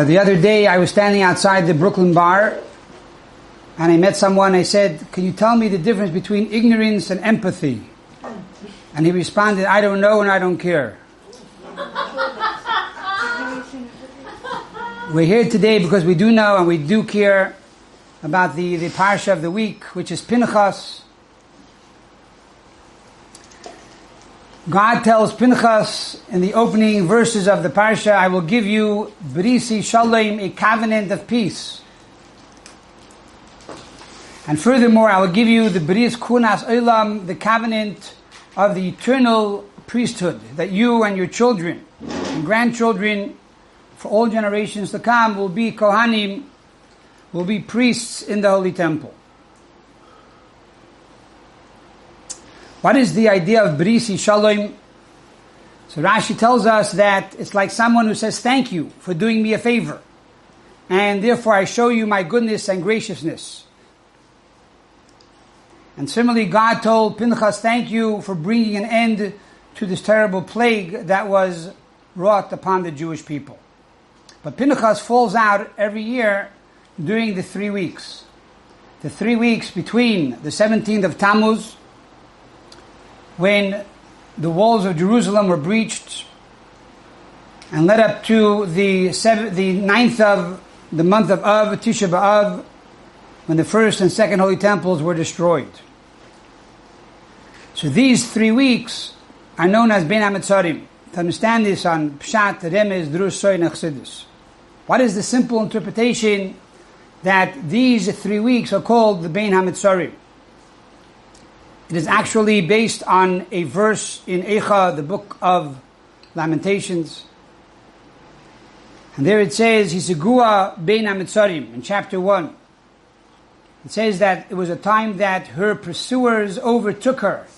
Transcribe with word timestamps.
Uh, 0.00 0.04
the 0.04 0.16
other 0.16 0.40
day 0.40 0.66
I 0.66 0.78
was 0.78 0.88
standing 0.88 1.20
outside 1.20 1.66
the 1.66 1.74
Brooklyn 1.74 2.14
bar 2.14 2.58
and 3.76 3.92
I 3.92 3.98
met 3.98 4.16
someone. 4.16 4.54
I 4.54 4.62
said, 4.62 5.04
Can 5.12 5.24
you 5.24 5.32
tell 5.32 5.54
me 5.54 5.68
the 5.68 5.76
difference 5.76 6.10
between 6.10 6.50
ignorance 6.50 7.10
and 7.10 7.20
empathy? 7.20 7.82
And 8.94 9.04
he 9.04 9.12
responded, 9.12 9.66
I 9.66 9.82
don't 9.82 10.00
know 10.00 10.22
and 10.22 10.30
I 10.30 10.38
don't 10.38 10.56
care. 10.56 10.96
We're 15.12 15.26
here 15.26 15.46
today 15.50 15.80
because 15.80 16.06
we 16.06 16.14
do 16.14 16.32
know 16.32 16.56
and 16.56 16.66
we 16.66 16.78
do 16.78 17.04
care 17.04 17.54
about 18.22 18.56
the, 18.56 18.76
the 18.76 18.88
parsha 18.88 19.34
of 19.34 19.42
the 19.42 19.50
week, 19.50 19.84
which 19.94 20.10
is 20.10 20.22
Pinchas. 20.22 20.99
God 24.68 25.02
tells 25.02 25.32
Pinchas 25.32 26.22
in 26.28 26.42
the 26.42 26.52
opening 26.52 27.08
verses 27.08 27.48
of 27.48 27.62
the 27.62 27.70
parsha, 27.70 28.12
I 28.12 28.28
will 28.28 28.42
give 28.42 28.66
you 28.66 29.10
Brisi 29.24 29.82
Shalom, 29.82 30.38
a 30.38 30.50
covenant 30.50 31.10
of 31.10 31.26
peace. 31.26 31.80
And 34.46 34.60
furthermore, 34.60 35.08
I 35.08 35.18
will 35.20 35.32
give 35.32 35.48
you 35.48 35.70
the 35.70 35.80
Bris 35.80 36.14
Kunas 36.14 36.64
Olam, 36.64 37.26
the 37.26 37.34
covenant 37.34 38.14
of 38.54 38.74
the 38.74 38.88
eternal 38.88 39.64
priesthood, 39.86 40.40
that 40.56 40.70
you 40.70 41.04
and 41.04 41.16
your 41.16 41.26
children 41.26 41.86
and 42.02 42.44
grandchildren 42.44 43.38
for 43.96 44.08
all 44.08 44.28
generations 44.28 44.90
to 44.90 44.98
come 44.98 45.38
will 45.38 45.48
be 45.48 45.72
Kohanim, 45.72 46.44
will 47.32 47.44
be 47.44 47.60
priests 47.60 48.20
in 48.20 48.42
the 48.42 48.50
Holy 48.50 48.72
Temple. 48.72 49.14
What 52.80 52.96
is 52.96 53.12
the 53.12 53.28
idea 53.28 53.62
of 53.62 53.78
Brisi 53.78 54.18
Shalom? 54.18 54.74
So 55.88 56.00
Rashi 56.00 56.38
tells 56.38 56.64
us 56.64 56.92
that 56.92 57.34
it's 57.38 57.52
like 57.52 57.70
someone 57.70 58.06
who 58.06 58.14
says, 58.14 58.40
thank 58.40 58.72
you 58.72 58.88
for 59.00 59.12
doing 59.12 59.42
me 59.42 59.52
a 59.52 59.58
favor. 59.58 60.00
And 60.88 61.22
therefore 61.22 61.52
I 61.52 61.66
show 61.66 61.88
you 61.88 62.06
my 62.06 62.22
goodness 62.22 62.68
and 62.70 62.82
graciousness. 62.82 63.64
And 65.98 66.08
similarly, 66.08 66.46
God 66.46 66.80
told 66.80 67.18
Pinchas, 67.18 67.60
thank 67.60 67.90
you 67.90 68.22
for 68.22 68.34
bringing 68.34 68.76
an 68.76 68.86
end 68.86 69.34
to 69.74 69.86
this 69.86 70.00
terrible 70.00 70.40
plague 70.40 70.92
that 71.08 71.28
was 71.28 71.74
wrought 72.16 72.50
upon 72.52 72.84
the 72.84 72.90
Jewish 72.90 73.26
people. 73.26 73.58
But 74.42 74.56
Pinchas 74.56 75.00
falls 75.00 75.34
out 75.34 75.70
every 75.76 76.02
year 76.02 76.48
during 77.02 77.34
the 77.34 77.42
three 77.42 77.68
weeks. 77.68 78.24
The 79.02 79.10
three 79.10 79.36
weeks 79.36 79.70
between 79.70 80.30
the 80.42 80.48
17th 80.48 81.04
of 81.04 81.18
Tammuz 81.18 81.76
when 83.40 83.84
the 84.36 84.50
walls 84.50 84.84
of 84.84 84.96
Jerusalem 84.96 85.48
were 85.48 85.56
breached 85.56 86.26
and 87.72 87.86
led 87.86 88.00
up 88.00 88.22
to 88.24 88.66
the 88.66 89.12
seventh, 89.12 89.56
the 89.56 89.72
ninth 89.72 90.20
of 90.20 90.62
the 90.92 91.04
month 91.04 91.30
of 91.30 91.42
Av, 91.42 91.78
Tisha 91.80 92.08
B'Av, 92.08 92.64
when 93.46 93.56
the 93.56 93.64
first 93.64 94.00
and 94.00 94.12
second 94.12 94.40
holy 94.40 94.56
temples 94.56 95.02
were 95.02 95.14
destroyed. 95.14 95.70
So 97.74 97.88
these 97.88 98.30
three 98.30 98.50
weeks 98.50 99.14
are 99.56 99.68
known 99.68 99.90
as 99.90 100.04
Ben 100.04 100.22
HaMetzarim. 100.22 100.84
To 101.12 101.18
understand 101.18 101.66
this 101.66 101.86
on 101.86 102.12
Pshat, 102.18 102.60
Remez, 102.60 103.06
Drush, 103.06 103.58
Soid, 103.58 103.66
Chassidus. 103.68 104.24
What 104.86 105.00
is 105.00 105.14
the 105.14 105.22
simple 105.22 105.62
interpretation 105.62 106.56
that 107.22 107.68
these 107.68 108.16
three 108.20 108.40
weeks 108.40 108.72
are 108.72 108.82
called 108.82 109.22
the 109.22 109.28
Ben 109.28 109.52
HaMetzarim? 109.52 110.12
It 111.90 111.96
is 111.96 112.06
actually 112.06 112.60
based 112.60 113.02
on 113.02 113.46
a 113.50 113.64
verse 113.64 114.22
in 114.24 114.42
Eicha, 114.44 114.94
the 114.94 115.02
book 115.02 115.36
of 115.42 115.80
Lamentations. 116.36 117.24
And 119.16 119.26
there 119.26 119.40
it 119.40 119.52
says, 119.52 119.92
Hisegua 119.92 120.84
bein 120.84 121.06
Amitzarim, 121.06 121.74
in 121.74 121.82
chapter 121.82 122.20
1. 122.20 122.54
It 123.86 123.90
says 123.90 124.20
that 124.20 124.46
it 124.50 124.54
was 124.54 124.70
a 124.70 124.76
time 124.76 125.16
that 125.16 125.48
her 125.48 125.74
pursuers 125.74 126.60
overtook 126.60 127.22
her 127.22 127.48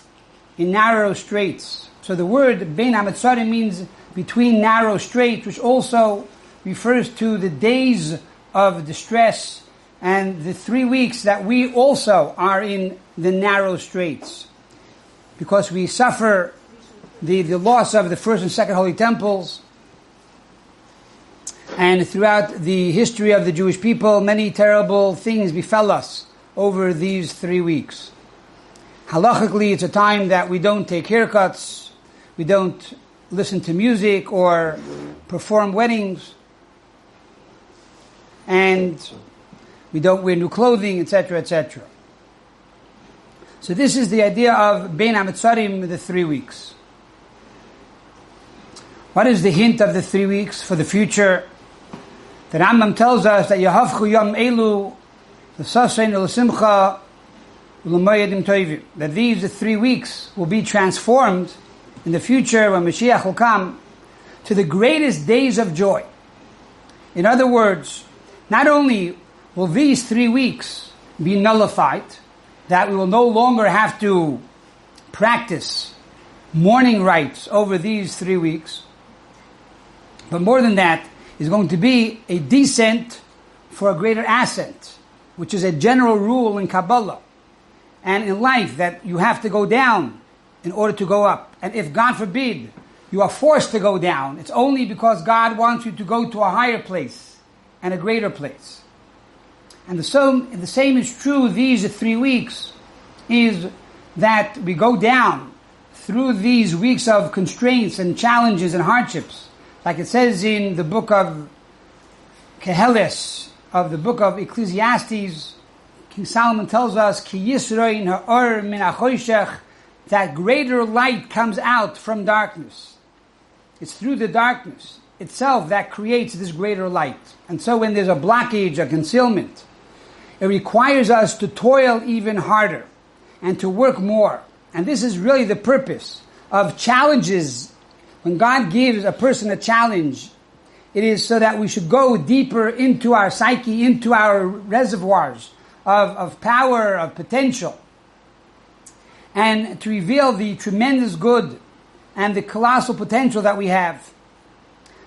in 0.56 0.70
narrow 0.70 1.12
straits. 1.12 1.90
So 2.00 2.14
the 2.14 2.24
word 2.24 2.74
bein 2.74 2.94
Amitzarim 2.94 3.50
means 3.50 3.84
between 4.14 4.62
narrow 4.62 4.96
straits, 4.96 5.44
which 5.44 5.58
also 5.58 6.26
refers 6.64 7.10
to 7.16 7.36
the 7.36 7.50
days 7.50 8.18
of 8.54 8.86
distress 8.86 9.62
and 10.00 10.42
the 10.42 10.54
three 10.54 10.86
weeks 10.86 11.24
that 11.24 11.44
we 11.44 11.70
also 11.74 12.34
are 12.38 12.62
in 12.62 12.98
the 13.16 13.30
narrow 13.30 13.76
straits 13.76 14.46
because 15.38 15.72
we 15.72 15.86
suffer 15.86 16.54
the, 17.20 17.42
the 17.42 17.58
loss 17.58 17.94
of 17.94 18.10
the 18.10 18.16
first 18.16 18.42
and 18.42 18.50
second 18.50 18.74
holy 18.74 18.94
temples. 18.94 19.60
And 21.76 22.06
throughout 22.06 22.54
the 22.54 22.92
history 22.92 23.32
of 23.32 23.44
the 23.44 23.52
Jewish 23.52 23.80
people, 23.80 24.20
many 24.20 24.50
terrible 24.50 25.14
things 25.14 25.52
befell 25.52 25.90
us 25.90 26.26
over 26.56 26.92
these 26.92 27.32
three 27.32 27.60
weeks. 27.60 28.12
Halachically, 29.08 29.72
it's 29.72 29.82
a 29.82 29.88
time 29.88 30.28
that 30.28 30.48
we 30.48 30.58
don't 30.58 30.88
take 30.88 31.06
haircuts, 31.06 31.90
we 32.36 32.44
don't 32.44 32.94
listen 33.30 33.60
to 33.62 33.72
music 33.72 34.32
or 34.32 34.78
perform 35.28 35.72
weddings. 35.72 36.34
And 38.46 38.98
we 39.92 40.00
don't 40.00 40.22
wear 40.22 40.36
new 40.36 40.48
clothing, 40.48 41.00
etc., 41.00 41.38
etc. 41.38 41.82
So 43.62 43.74
this 43.74 43.96
is 43.96 44.08
the 44.08 44.24
idea 44.24 44.52
of 44.52 44.96
Bein 44.96 45.14
HaMetzarim, 45.14 45.88
the 45.88 45.96
three 45.96 46.24
weeks. 46.24 46.74
What 49.12 49.28
is 49.28 49.44
the 49.44 49.52
hint 49.52 49.80
of 49.80 49.94
the 49.94 50.02
three 50.02 50.26
weeks 50.26 50.60
for 50.64 50.74
the 50.74 50.82
future? 50.82 51.48
The 52.50 52.58
Rambam 52.58 52.96
tells 52.96 53.24
us 53.24 53.50
that 53.50 53.60
Yahavchu 53.60 54.10
Yom 54.10 54.34
Elu, 54.34 54.92
the 55.58 55.62
Sasain 55.62 56.28
Simcha, 56.28 56.98
that 58.96 59.14
these 59.14 59.42
the 59.42 59.48
three 59.48 59.76
weeks 59.76 60.32
will 60.34 60.46
be 60.46 60.64
transformed 60.64 61.52
in 62.04 62.10
the 62.10 62.18
future 62.18 62.72
when 62.72 62.84
Mashiach 62.84 63.24
will 63.24 63.32
come 63.32 63.78
to 64.42 64.56
the 64.56 64.64
greatest 64.64 65.24
days 65.24 65.58
of 65.58 65.72
joy. 65.72 66.04
In 67.14 67.26
other 67.26 67.46
words, 67.46 68.02
not 68.50 68.66
only 68.66 69.16
will 69.54 69.68
these 69.68 70.08
three 70.08 70.26
weeks 70.26 70.90
be 71.22 71.40
nullified, 71.40 72.02
that 72.72 72.88
we 72.88 72.96
will 72.96 73.06
no 73.06 73.28
longer 73.28 73.68
have 73.68 74.00
to 74.00 74.40
practice 75.12 75.94
mourning 76.54 77.02
rites 77.02 77.46
over 77.50 77.76
these 77.76 78.16
three 78.16 78.38
weeks. 78.38 78.82
But 80.30 80.40
more 80.40 80.62
than 80.62 80.76
that, 80.76 81.06
is 81.38 81.50
going 81.50 81.68
to 81.68 81.76
be 81.76 82.20
a 82.28 82.38
descent 82.38 83.20
for 83.70 83.90
a 83.90 83.94
greater 83.94 84.24
ascent, 84.26 84.96
which 85.36 85.52
is 85.52 85.64
a 85.64 85.72
general 85.72 86.16
rule 86.16 86.56
in 86.56 86.68
Kabbalah 86.68 87.18
and 88.04 88.24
in 88.24 88.40
life 88.40 88.76
that 88.78 89.04
you 89.04 89.18
have 89.18 89.42
to 89.42 89.48
go 89.48 89.66
down 89.66 90.20
in 90.64 90.72
order 90.72 90.96
to 90.96 91.06
go 91.06 91.24
up. 91.24 91.54
And 91.60 91.74
if 91.74 91.92
God 91.92 92.14
forbid 92.14 92.72
you 93.10 93.22
are 93.22 93.28
forced 93.28 93.72
to 93.72 93.80
go 93.80 93.98
down, 93.98 94.38
it's 94.38 94.50
only 94.50 94.86
because 94.86 95.22
God 95.22 95.58
wants 95.58 95.84
you 95.84 95.92
to 95.92 96.04
go 96.04 96.30
to 96.30 96.40
a 96.40 96.48
higher 96.48 96.80
place 96.80 97.36
and 97.82 97.92
a 97.92 97.98
greater 97.98 98.30
place. 98.30 98.81
And 99.88 99.98
the 99.98 100.04
same, 100.04 100.60
the 100.60 100.66
same 100.66 100.96
is 100.96 101.16
true 101.22 101.48
these 101.48 101.86
three 101.96 102.16
weeks, 102.16 102.72
is 103.28 103.68
that 104.16 104.58
we 104.58 104.74
go 104.74 104.96
down 104.96 105.52
through 105.92 106.34
these 106.34 106.74
weeks 106.74 107.08
of 107.08 107.32
constraints 107.32 107.98
and 107.98 108.16
challenges 108.16 108.74
and 108.74 108.82
hardships. 108.82 109.48
Like 109.84 109.98
it 109.98 110.06
says 110.06 110.44
in 110.44 110.76
the 110.76 110.84
book 110.84 111.10
of 111.10 111.48
Koheles, 112.60 113.48
of 113.72 113.90
the 113.90 113.98
book 113.98 114.20
of 114.20 114.38
Ecclesiastes, 114.38 115.54
King 116.10 116.24
Solomon 116.24 116.66
tells 116.66 116.96
us, 116.96 117.22
Ki 117.22 117.56
that 120.08 120.34
greater 120.34 120.84
light 120.84 121.30
comes 121.30 121.58
out 121.58 121.96
from 121.96 122.24
darkness. 122.24 122.96
It's 123.80 123.94
through 123.94 124.16
the 124.16 124.28
darkness 124.28 124.98
itself 125.18 125.70
that 125.70 125.90
creates 125.90 126.34
this 126.34 126.52
greater 126.52 126.88
light. 126.88 127.18
And 127.48 127.62
so 127.62 127.78
when 127.78 127.94
there's 127.94 128.08
a 128.08 128.14
blockage, 128.14 128.78
a 128.78 128.86
concealment, 128.86 129.64
it 130.42 130.46
requires 130.46 131.08
us 131.08 131.38
to 131.38 131.46
toil 131.46 132.02
even 132.04 132.36
harder 132.36 132.84
and 133.42 133.60
to 133.60 133.68
work 133.68 134.00
more. 134.00 134.42
And 134.74 134.84
this 134.84 135.04
is 135.04 135.16
really 135.16 135.44
the 135.44 135.54
purpose 135.54 136.20
of 136.50 136.76
challenges. 136.76 137.72
When 138.22 138.38
God 138.38 138.72
gives 138.72 139.04
a 139.04 139.12
person 139.12 139.52
a 139.52 139.56
challenge, 139.56 140.30
it 140.94 141.04
is 141.04 141.24
so 141.24 141.38
that 141.38 141.60
we 141.60 141.68
should 141.68 141.88
go 141.88 142.16
deeper 142.16 142.68
into 142.68 143.14
our 143.14 143.30
psyche, 143.30 143.84
into 143.84 144.14
our 144.14 144.44
reservoirs 144.44 145.52
of, 145.86 146.10
of 146.16 146.40
power, 146.40 146.96
of 146.98 147.14
potential, 147.14 147.78
and 149.36 149.80
to 149.80 149.90
reveal 149.90 150.32
the 150.32 150.56
tremendous 150.56 151.14
good 151.14 151.56
and 152.16 152.34
the 152.34 152.42
colossal 152.42 152.96
potential 152.96 153.42
that 153.42 153.56
we 153.56 153.68
have. 153.68 154.12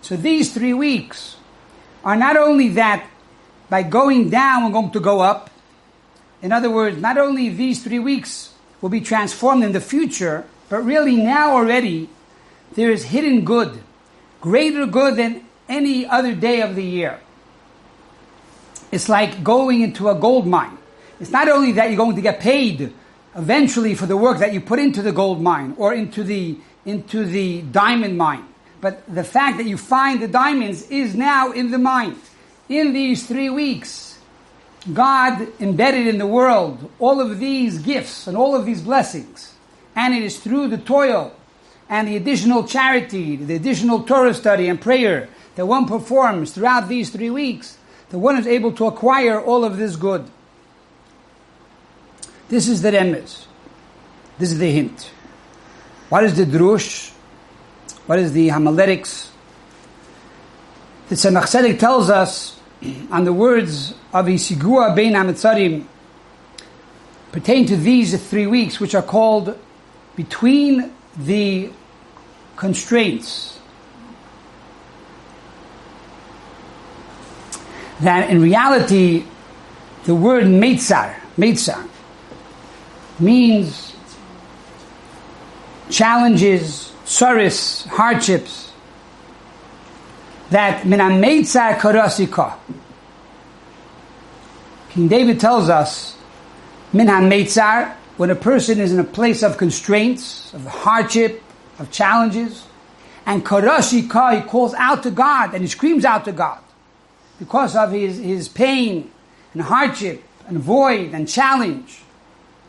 So 0.01 0.15
these 0.15 0.53
three 0.53 0.73
weeks 0.73 1.35
are 2.05 2.15
not 2.15 2.37
only 2.37 2.69
that 2.69 3.05
by 3.69 3.83
going 3.83 4.29
down, 4.29 4.65
we're 4.65 4.71
going 4.71 4.91
to 4.91 4.99
go 4.99 5.21
up. 5.21 5.49
In 6.41 6.51
other 6.51 6.69
words, 6.69 6.97
not 6.97 7.17
only 7.17 7.49
these 7.49 7.83
three 7.83 7.99
weeks 7.99 8.53
will 8.81 8.89
be 8.89 9.01
transformed 9.01 9.63
in 9.63 9.71
the 9.71 9.81
future, 9.81 10.45
but 10.69 10.83
really 10.83 11.15
now 11.15 11.55
already 11.55 12.09
there 12.73 12.91
is 12.91 13.05
hidden 13.05 13.45
good, 13.45 13.81
greater 14.41 14.85
good 14.85 15.15
than 15.15 15.45
any 15.67 16.05
other 16.05 16.35
day 16.35 16.61
of 16.61 16.75
the 16.75 16.83
year. 16.83 17.19
It's 18.91 19.09
like 19.09 19.43
going 19.43 19.81
into 19.81 20.09
a 20.09 20.15
gold 20.15 20.45
mine. 20.45 20.77
It's 21.19 21.31
not 21.31 21.49
only 21.49 21.73
that 21.73 21.89
you're 21.89 21.97
going 21.97 22.15
to 22.15 22.21
get 22.21 22.39
paid 22.39 22.93
eventually 23.35 23.95
for 23.95 24.05
the 24.05 24.17
work 24.17 24.39
that 24.39 24.53
you 24.53 24.61
put 24.61 24.79
into 24.79 25.01
the 25.01 25.11
gold 25.11 25.41
mine 25.41 25.73
or 25.77 25.93
into 25.93 26.23
the, 26.23 26.57
into 26.85 27.25
the 27.25 27.61
diamond 27.61 28.17
mine, 28.17 28.45
but 28.81 29.03
the 29.13 29.23
fact 29.23 29.57
that 29.57 29.65
you 29.65 29.77
find 29.77 30.21
the 30.21 30.27
diamonds 30.27 30.89
is 30.89 31.15
now 31.15 31.51
in 31.51 31.71
the 31.71 31.77
mine. 31.77 32.15
In 32.67 32.93
these 32.93 33.27
three 33.27 33.49
weeks, 33.49 34.17
God 34.91 35.47
embedded 35.59 36.07
in 36.07 36.17
the 36.17 36.27
world 36.27 36.91
all 36.99 37.21
of 37.21 37.39
these 37.39 37.79
gifts 37.79 38.27
and 38.27 38.35
all 38.35 38.55
of 38.55 38.65
these 38.65 38.81
blessings. 38.81 39.53
And 39.95 40.13
it 40.13 40.23
is 40.23 40.39
through 40.39 40.69
the 40.69 40.77
toil 40.77 41.35
and 41.89 42.07
the 42.07 42.15
additional 42.15 42.67
charity, 42.67 43.35
the 43.35 43.55
additional 43.55 44.03
Torah 44.03 44.33
study 44.33 44.67
and 44.67 44.79
prayer 44.81 45.29
that 45.55 45.65
one 45.65 45.87
performs 45.87 46.51
throughout 46.51 46.89
these 46.89 47.09
three 47.09 47.29
weeks, 47.29 47.77
that 48.09 48.19
one 48.19 48.37
is 48.37 48.47
able 48.47 48.71
to 48.73 48.85
acquire 48.85 49.39
all 49.39 49.63
of 49.63 49.77
this 49.77 49.95
good. 49.95 50.29
This 52.49 52.67
is 52.67 52.81
the 52.81 52.91
remez. 52.91 53.45
This 54.37 54.51
is 54.51 54.59
the 54.59 54.71
hint. 54.71 55.11
What 56.09 56.23
is 56.23 56.35
the 56.35 56.45
drush? 56.45 57.11
What 58.05 58.19
is 58.19 58.33
the 58.33 58.49
homiletics? 58.49 59.31
The 61.09 61.15
Tzemach 61.15 61.79
tells 61.79 62.09
us 62.09 62.54
on 63.11 63.23
the 63.23 63.33
words 63.33 63.93
of 64.13 64.25
Isigua 64.25 64.95
Bein 64.95 65.13
Amitzarim 65.13 65.85
pertain 67.31 67.65
to 67.65 67.75
these 67.75 68.15
three 68.29 68.47
weeks, 68.47 68.79
which 68.79 68.95
are 68.95 69.01
called 69.01 69.57
between 70.15 70.91
the 71.17 71.69
constraints. 72.55 73.59
That 78.01 78.29
in 78.29 78.41
reality, 78.41 79.25
the 80.05 80.15
word 80.15 80.45
meitzar, 80.45 81.15
meitzar, 81.37 81.87
means 83.19 83.95
challenges, 85.89 86.91
sorrows, 87.05 87.85
hardships. 87.85 88.71
That 90.51 90.85
mina 90.85 91.05
meitzar 91.05 91.77
karasika. 91.77 92.57
King 94.89 95.07
David 95.07 95.39
tells 95.39 95.69
us, 95.69 96.17
min 96.93 97.07
meitzar, 97.07 97.95
when 98.17 98.29
a 98.29 98.35
person 98.35 98.79
is 98.79 98.93
in 98.93 98.99
a 98.99 99.03
place 99.03 99.43
of 99.43 99.57
constraints, 99.57 100.53
of 100.53 100.65
hardship, 100.65 101.43
of 101.79 101.91
challenges, 101.91 102.65
and 103.25 103.43
Karashi 103.43 104.09
Ka, 104.09 104.39
he 104.39 104.41
calls 104.41 104.73
out 104.75 105.03
to 105.03 105.11
God 105.11 105.53
and 105.53 105.61
he 105.61 105.67
screams 105.67 106.05
out 106.05 106.25
to 106.25 106.31
God 106.31 106.59
because 107.39 107.75
of 107.75 107.91
his, 107.91 108.17
his 108.17 108.47
pain 108.47 109.11
and 109.53 109.63
hardship 109.63 110.23
and 110.47 110.59
void 110.59 111.13
and 111.13 111.27
challenge 111.27 112.01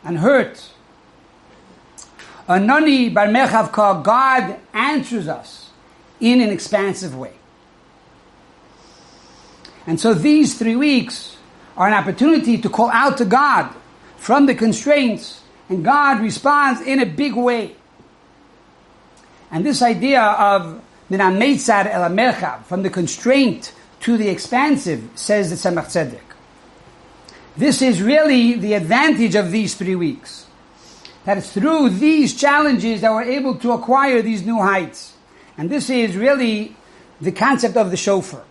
and 0.03 0.17
hurt. 0.17 0.71
Anani 2.49 3.13
Bar 3.13 3.27
Mechav 3.27 4.03
God 4.03 4.59
answers 4.73 5.27
us 5.27 5.69
in 6.19 6.41
an 6.41 6.49
expansive 6.49 7.15
way. 7.15 7.36
And 9.87 9.99
so 9.99 10.13
these 10.13 10.59
three 10.59 10.75
weeks 10.75 11.37
are 11.77 11.87
an 11.87 11.93
opportunity 11.93 12.57
to 12.57 12.69
call 12.69 12.91
out 12.91 13.17
to 13.17 13.25
God 13.25 13.73
from 14.17 14.45
the 14.45 14.53
constraints, 14.53 15.41
and 15.69 15.83
God 15.83 16.19
responds 16.19 16.81
in 16.81 16.99
a 16.99 17.05
big 17.05 17.35
way. 17.35 17.75
And 19.49 19.65
this 19.65 19.81
idea 19.81 20.21
of 20.21 20.83
from 21.09 22.83
the 22.83 22.89
constraint 22.91 23.73
to 24.01 24.17
the 24.17 24.27
expansive, 24.27 25.09
says 25.15 25.49
the 25.49 25.55
Tzemach 25.55 25.85
Tzedek. 25.85 26.19
This 27.55 27.81
is 27.81 28.01
really 28.01 28.53
the 28.53 28.73
advantage 28.73 29.35
of 29.35 29.51
these 29.51 29.75
three 29.75 29.95
weeks. 29.95 30.45
That 31.23 31.37
it's 31.37 31.51
through 31.51 31.91
these 31.91 32.35
challenges 32.35 33.01
that 33.01 33.11
we're 33.11 33.23
able 33.23 33.55
to 33.59 33.71
acquire 33.71 34.21
these 34.21 34.45
new 34.45 34.57
heights. 34.57 35.13
And 35.57 35.69
this 35.69 35.89
is 35.89 36.15
really 36.15 36.75
the 37.21 37.31
concept 37.31 37.77
of 37.77 37.89
the 37.89 37.97
shofar. 37.97 38.43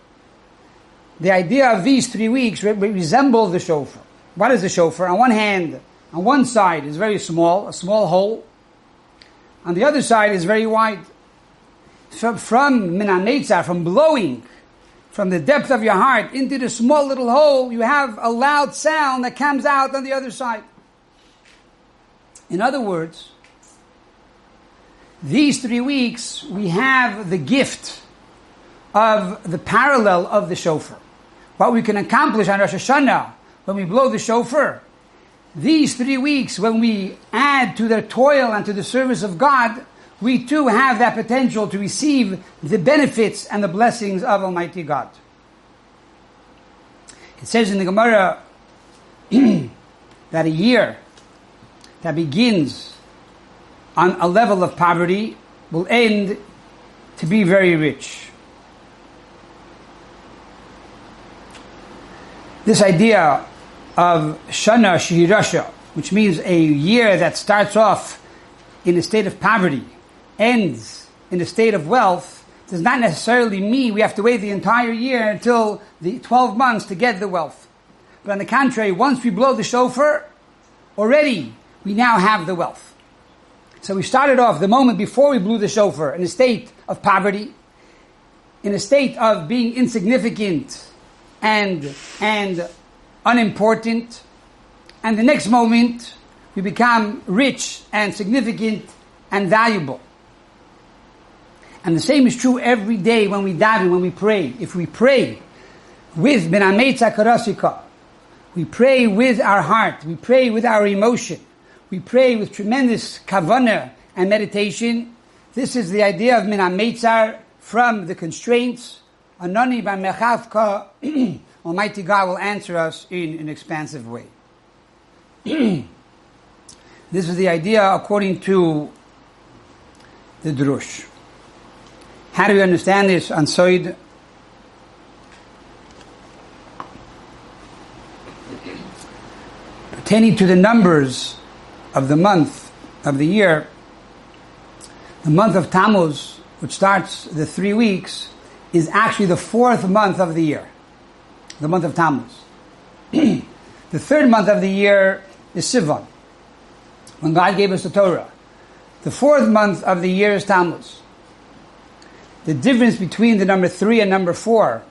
The 1.19 1.31
idea 1.31 1.71
of 1.71 1.83
these 1.83 2.07
three 2.11 2.29
weeks 2.29 2.63
re- 2.63 2.73
resemble 2.73 3.47
the 3.47 3.59
shofar. 3.59 4.03
What 4.35 4.51
is 4.51 4.61
the 4.61 4.69
shofar? 4.69 5.07
On 5.07 5.17
one 5.17 5.31
hand, 5.31 5.79
on 6.13 6.23
one 6.23 6.45
side 6.45 6.85
is 6.85 6.97
very 6.97 7.17
small, 7.17 7.67
a 7.67 7.73
small 7.73 8.07
hole. 8.07 8.45
On 9.65 9.73
the 9.73 9.83
other 9.83 10.01
side 10.01 10.31
is 10.31 10.45
very 10.45 10.67
wide. 10.67 10.99
From, 12.11 12.37
from 12.37 12.91
minanetzar, 12.91 13.65
from 13.65 13.83
blowing 13.83 14.43
from 15.17 15.31
the 15.31 15.39
depth 15.39 15.71
of 15.71 15.81
your 15.81 15.95
heart 15.95 16.31
into 16.33 16.59
the 16.59 16.69
small 16.69 17.07
little 17.07 17.27
hole, 17.27 17.71
you 17.71 17.81
have 17.81 18.19
a 18.21 18.29
loud 18.29 18.75
sound 18.75 19.23
that 19.23 19.35
comes 19.35 19.65
out 19.65 19.95
on 19.95 20.03
the 20.03 20.13
other 20.13 20.29
side. 20.29 20.63
In 22.51 22.61
other 22.61 22.79
words, 22.79 23.31
these 25.23 25.59
three 25.59 25.81
weeks, 25.81 26.43
we 26.43 26.67
have 26.67 27.31
the 27.31 27.39
gift 27.39 27.99
of 28.93 29.41
the 29.49 29.57
parallel 29.57 30.27
of 30.27 30.49
the 30.49 30.55
shofar. 30.55 30.99
What 31.57 31.73
we 31.73 31.81
can 31.81 31.97
accomplish 31.97 32.47
on 32.47 32.59
Rosh 32.59 32.73
Hashanah 32.73 33.31
when 33.65 33.77
we 33.77 33.83
blow 33.83 34.09
the 34.09 34.19
shofar. 34.19 34.81
These 35.55 35.95
three 35.95 36.17
weeks, 36.17 36.59
when 36.59 36.79
we 36.79 37.17
add 37.33 37.75
to 37.77 37.87
the 37.87 38.01
toil 38.01 38.53
and 38.53 38.65
to 38.65 38.73
the 38.73 38.83
service 38.83 39.23
of 39.23 39.37
God, 39.37 39.83
we 40.21 40.45
too 40.45 40.67
have 40.67 40.99
that 40.99 41.15
potential 41.15 41.67
to 41.67 41.79
receive 41.79 42.43
the 42.61 42.77
benefits 42.77 43.45
and 43.45 43.63
the 43.63 43.67
blessings 43.67 44.23
of 44.23 44.43
Almighty 44.43 44.83
God. 44.83 45.09
It 47.41 47.47
says 47.47 47.71
in 47.71 47.77
the 47.77 47.85
Gemara 47.85 48.41
that 49.29 50.45
a 50.45 50.49
year 50.49 50.97
that 52.01 52.15
begins 52.15 52.95
on 53.95 54.19
a 54.21 54.27
level 54.27 54.63
of 54.63 54.75
poverty 54.75 55.37
will 55.71 55.87
end 55.89 56.37
to 57.17 57.25
be 57.25 57.43
very 57.43 57.75
rich. 57.75 58.26
This 62.67 62.81
idea 62.81 63.45
of 63.95 64.37
Shana 64.49 64.97
Shihirasha, 64.97 65.63
which 65.93 66.11
means 66.11 66.39
a 66.39 66.59
year 66.59 67.15
that 67.15 67.37
starts 67.37 67.77
off 67.77 68.21
in 68.83 68.97
a 68.97 69.01
state 69.01 69.25
of 69.25 69.39
poverty, 69.39 69.85
ends 70.37 71.07
in 71.31 71.39
a 71.39 71.45
state 71.45 71.73
of 71.73 71.87
wealth, 71.87 72.45
does 72.67 72.81
not 72.81 72.99
necessarily 72.99 73.61
mean 73.61 73.93
we 73.93 74.01
have 74.01 74.15
to 74.15 74.21
wait 74.21 74.41
the 74.41 74.49
entire 74.49 74.91
year 74.91 75.29
until 75.29 75.81
the 76.01 76.19
12 76.19 76.57
months 76.57 76.83
to 76.87 76.95
get 76.95 77.21
the 77.21 77.27
wealth. 77.29 77.69
But 78.25 78.33
on 78.33 78.37
the 78.39 78.45
contrary, 78.45 78.91
once 78.91 79.23
we 79.23 79.29
blow 79.29 79.53
the 79.53 79.63
shofar, 79.63 80.25
already 80.97 81.53
we 81.85 81.93
now 81.93 82.19
have 82.19 82.47
the 82.47 82.53
wealth. 82.53 82.93
So 83.79 83.95
we 83.95 84.03
started 84.03 84.39
off 84.39 84.59
the 84.59 84.67
moment 84.67 84.97
before 84.97 85.29
we 85.29 85.39
blew 85.39 85.57
the 85.57 85.69
shofar 85.69 86.13
in 86.13 86.21
a 86.21 86.27
state 86.27 86.73
of 86.89 87.01
poverty, 87.01 87.53
in 88.61 88.73
a 88.73 88.79
state 88.79 89.17
of 89.17 89.47
being 89.47 89.73
insignificant 89.73 90.87
and, 91.41 91.93
and 92.19 92.69
unimportant. 93.25 94.23
And 95.03 95.17
the 95.17 95.23
next 95.23 95.47
moment, 95.47 96.13
we 96.55 96.61
become 96.61 97.21
rich 97.27 97.81
and 97.91 98.13
significant 98.13 98.89
and 99.31 99.49
valuable. 99.49 99.99
And 101.83 101.95
the 101.95 102.01
same 102.01 102.27
is 102.27 102.35
true 102.35 102.59
every 102.59 102.97
day 102.97 103.27
when 103.27 103.43
we 103.43 103.53
daven, 103.53 103.91
when 103.91 104.01
we 104.01 104.11
pray. 104.11 104.53
If 104.59 104.75
we 104.75 104.85
pray 104.85 105.39
with 106.15 106.51
Benametza 106.51 107.13
Karasika, 107.13 107.79
we 108.55 108.65
pray 108.65 109.07
with 109.07 109.39
our 109.39 109.61
heart, 109.61 110.03
we 110.03 110.15
pray 110.15 110.49
with 110.49 110.65
our 110.65 110.87
emotion, 110.87 111.39
we 111.89 111.99
pray 111.99 112.35
with 112.35 112.51
tremendous 112.51 113.19
kavana 113.19 113.91
and 114.15 114.29
meditation. 114.29 115.15
This 115.53 115.75
is 115.75 115.91
the 115.91 116.03
idea 116.03 116.37
of 116.37 116.45
Minametzar 116.45 117.37
from 117.59 118.07
the 118.07 118.15
constraints. 118.15 118.99
Anani 119.39 119.83
by 119.83 119.95
Mechavka 119.95 120.87
Almighty 121.65 122.01
God 122.01 122.29
will 122.29 122.37
answer 122.37 122.77
us 122.77 123.05
in 123.09 123.37
an 123.39 123.49
expansive 123.49 124.07
way. 124.07 124.25
this 125.43 125.87
is 127.11 127.35
the 127.35 127.49
idea 127.49 127.83
according 127.93 128.39
to 128.39 128.89
the 130.41 130.51
Drush. 130.51 131.05
How 132.31 132.47
do 132.47 132.53
we 132.53 132.61
understand 132.61 133.09
this 133.09 133.29
on 133.29 133.45
Soid? 133.45 133.95
Pertaining 139.91 140.35
to 140.37 140.47
the 140.47 140.55
numbers 140.55 141.37
of 141.93 142.07
the 142.07 142.15
month 142.15 142.71
of 143.05 143.19
the 143.19 143.27
year, 143.27 143.67
the 145.23 145.31
month 145.31 145.55
of 145.55 145.69
Tammuz, 145.69 146.39
which 146.59 146.71
starts 146.71 147.25
the 147.25 147.45
three 147.45 147.73
weeks, 147.73 148.29
is 148.73 148.89
actually 148.89 149.27
the 149.27 149.37
fourth 149.37 149.87
month 149.87 150.19
of 150.19 150.35
the 150.35 150.43
year 150.43 150.67
the 151.59 151.67
month 151.67 151.83
of 151.83 151.95
Tammuz. 151.95 152.41
the 153.11 153.99
third 153.99 154.29
month 154.29 154.47
of 154.47 154.61
the 154.61 154.69
year 154.69 155.23
is 155.55 155.65
Sivan, 155.65 156.05
when 157.19 157.33
God 157.33 157.57
gave 157.57 157.71
us 157.71 157.83
the 157.83 157.89
Torah. 157.89 158.31
The 159.03 159.11
fourth 159.11 159.47
month 159.47 159.83
of 159.83 160.01
the 160.01 160.09
year 160.09 160.33
is 160.33 160.45
Tammuz. 160.45 161.01
The 162.45 162.53
difference 162.53 162.97
between 162.97 163.37
the 163.37 163.45
number 163.45 163.67
three 163.67 164.01
and 164.01 164.09
number 164.09 164.33
four 164.33 164.83